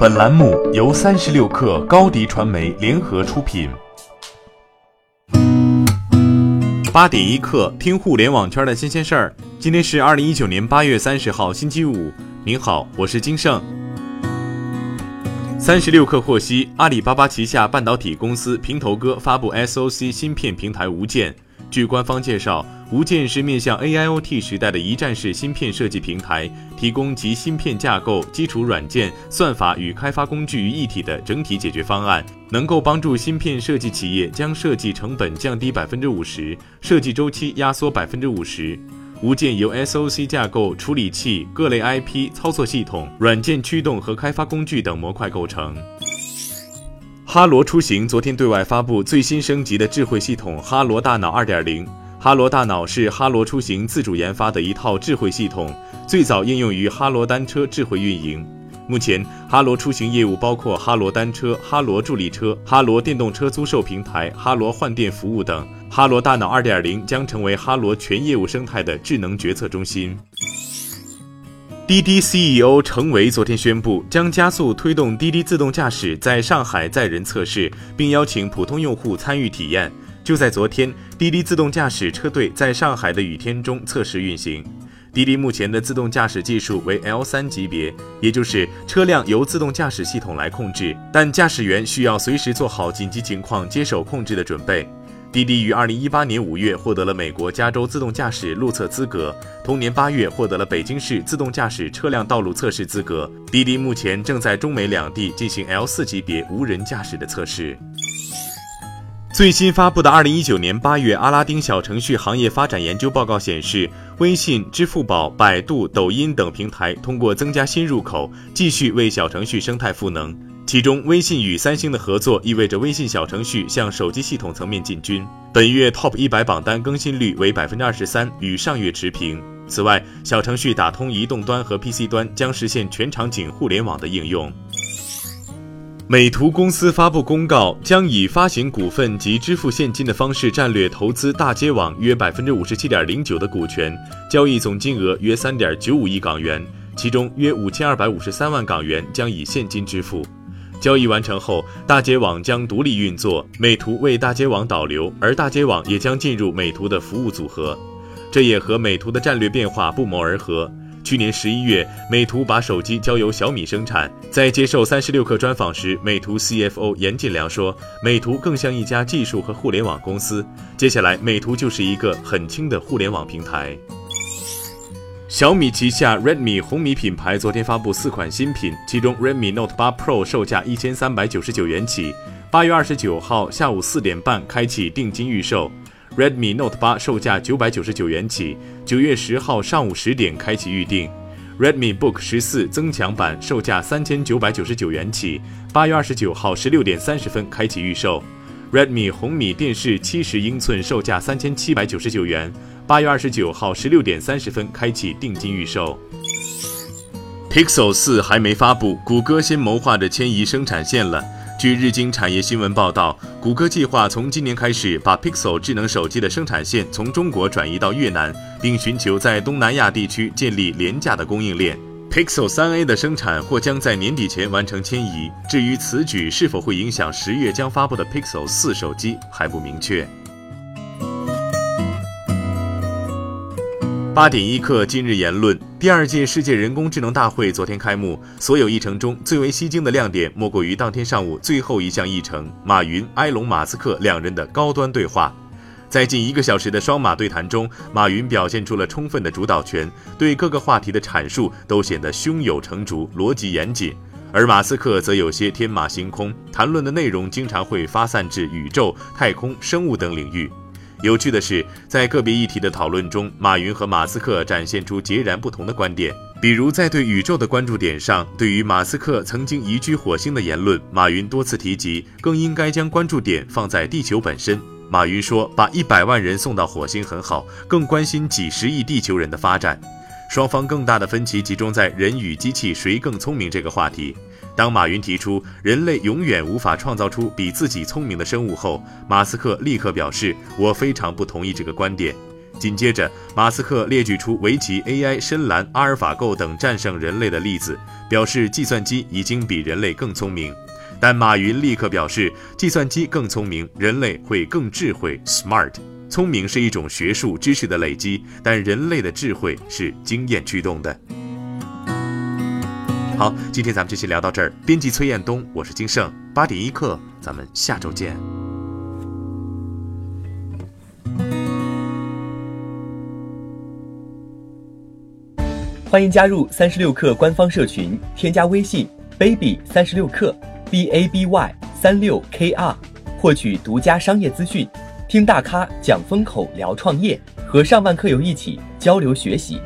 [0.00, 3.68] 本栏目由三十六氪高低传媒联合出品。
[6.90, 9.34] 八点一刻，听互联网圈的新鲜事儿。
[9.58, 12.10] 今天是二零一九年八月三十号，星期五。
[12.44, 13.62] 您好，我是金盛。
[15.58, 21.34] 三十六氪获悉，阿里巴巴旗下半导体公司平头哥发布 SOC 芯片平台无剑。
[21.70, 38.76] 据官方介绍，无剑是面向 AIoT 时代的一站式芯片设计平台，提供集芯片架构、基础软件、算法与开发工具于一体的整体解决方案，能够帮助芯片设计企业将设计成本降低百分之五十，设计周期压缩百分之五十。
[39.22, 45.76] 无剑由 SOC 架构、处理器、各类 IP、操作系统、软件驱动和开发工具等模块构成。
[47.24, 51.86] 哈罗出行昨天对外发布最新升级的智慧系统“哈罗大脑 2.0”。
[52.22, 55.74] 哈罗大脑是哈罗出行自主研发的一套智慧系统，
[56.06, 58.46] 最早应用于哈罗单车智慧运营。
[58.86, 65.66] 目前，哈罗出行业务包括哈罗单车、哈罗助力车、哈罗电动车租售平台、哈罗换电服务等。
[65.88, 70.14] 哈罗大脑2.0将成为哈罗全业务生态的智能决策中心。
[71.86, 79.90] 滴滴 CEO 程维昨天宣布，将加速推动滴滴自动驾驶在上海载人测试，并邀请普通用户参与体验。
[80.22, 84.64] 就在昨天，滴滴自动驾驶车队在上海的雨天中测试运行。
[85.12, 94.88] 滴滴目前的自动驾驶技术为 L3 级别，也就是车辆由自动驾驶系统来控制，但驾驶员需要随时做好紧急情况接手控制的准备。
[95.32, 103.30] 滴滴于二零一八年五月获得了美国加州自动驾驶路测资格，同年八月获得了北京市自动驾驶车辆道路测试资格。
[103.50, 107.78] 滴滴目前正在中美两地进行 L 四级别无人驾驶的测试。
[109.40, 113.88] 最新发布的二零一九年八月阿拉丁小程序行业发展研究报告显示，
[114.18, 120.38] 微信、支付宝、百度、抖音等平台通过增加新入口，继续为小程序生态赋能。
[120.66, 125.26] 其中，微信与三星的合作意味着微信小程序向手机系统层面进军。
[125.54, 129.42] 本月 TOP 一百榜单更新率为百分之二十三，与上月持平。
[129.66, 134.52] 此外，小程序打通移动端和 PC 端，将实现全场景互联网的应用。
[136.10, 143.96] 美图公司发布公告，将以发行股份及支付现金的方式战略投资大街网约百分之五十七点零九的股权，
[144.28, 146.60] 交易总金额约三点九五亿港元，
[146.96, 150.26] 其中约五千二百五十三万港元将以现金支付。
[150.80, 157.78] 交易完成后，大街网将独立运作，美图为大街网导流，而大街网也将进入美图的服务组合。
[158.32, 160.68] 这也和美图的战略变化不谋而合。
[161.02, 164.10] 去年十一月，美图把手机交由小米生产。
[164.30, 170.44] 在接受三十六氪专访时，美图 CFO 严劲良说：“美图更像一家技术和互联网公司，
[170.76, 173.76] 接下来美图就是一个很轻的互联网平台。”
[175.28, 182.12] 小米旗下 Redmi 红米品牌昨天发布四款新品，其中 Redmi Note 8 Pro 售价一千三百九十九元起，
[182.50, 185.70] 八月二十九号下午四点半开启定金预售
[186.16, 191.10] ；Redmi Note 8售价九百九十九元起，九月十号上午十点开启预定
[191.58, 195.40] ；Redmi Book 十四增强版售价三千九百九十九元起，
[195.72, 198.22] 八月二十九号十六点三十分开启预售
[198.72, 202.52] ；Redmi 红米电视七十英寸售价三千七百九十九元。
[202.86, 205.96] 八月二十九号十六点三十分开启定金预售。
[207.48, 211.24] Pixel 四还没发布，谷歌先谋划着迁移生产线了。
[211.60, 221.78] 据日经产业新闻报道，谷歌计划从今年开始把 Pixel 智能手机的生产线从中国转移到越南，并寻求在东南亚地区建立廉价的供应链。
[222.10, 225.30] Pixel 三 A 的生产或将在年底前完成迁移。
[225.50, 230.08] 至于此举是否会影响十月将发布的 Pixel 四手机，还不明确。
[234.14, 245.34] 八点一刻，今日言论：第二届世界人工智能大会昨天开幕，所有议程中最为吸睛的亮点，莫过于当天上午最后一项议程——马云、埃隆·马斯克两人的高端对话。
[245.88, 253.94] 在近一个小时的双马对谈中，马云表现出了充分的主导权，对各个话题的阐述都显得胸有成竹、逻辑严谨；
[254.34, 260.50] 而马斯克则有些天马行空，谈论的内容经常会发散至宇宙、太空、生物等领域。
[261.02, 266.14] 有趣的是，在个别议题的讨论中，马云和马斯克展现出截然不同的观点。
[266.42, 274.60] 比如，在对宇宙的关注点上，对于马斯克曾经移居火星的言论，马云多次提及，更应该将关注点放在地球本身。
[274.90, 279.80] 马云说，把一百万人送到火星很好，更关心几十亿地球人的发展。
[280.30, 284.16] 双方更大的分歧集中在人与机器谁更聪明这个话题。
[284.54, 292.14] 当马云提出人类永远无法创造出比自己聪明的生物后，马斯克立刻表示：“我非常不同意这个观点。”
[292.60, 297.76] 紧接着，马斯克列举出围棋、AI、深蓝、阿尔法狗等战胜人类的例子，
[298.08, 300.54] 表示计算机已经比人类更聪明。
[301.00, 305.20] 但马云立刻表示，计算机更聪明，人类会更智慧。
[305.26, 305.72] Smart，
[306.10, 311.00] 聪明是一种学术知识的累积，但人类的智慧是经验驱动的。
[313.16, 314.52] 好，今天咱们这期聊到这儿。
[314.66, 318.16] 编辑崔彦东，我是金盛，八点一刻，咱们下周见。
[325.88, 330.36] 欢迎加入三十六课官方社群，添加微信 baby 三十六课
[330.70, 332.76] b a b y 三六 k r，
[333.20, 334.66] 获取独家商业资讯，
[335.10, 339.60] 听大咖讲风口，聊创业，和上万客友一起交流学习。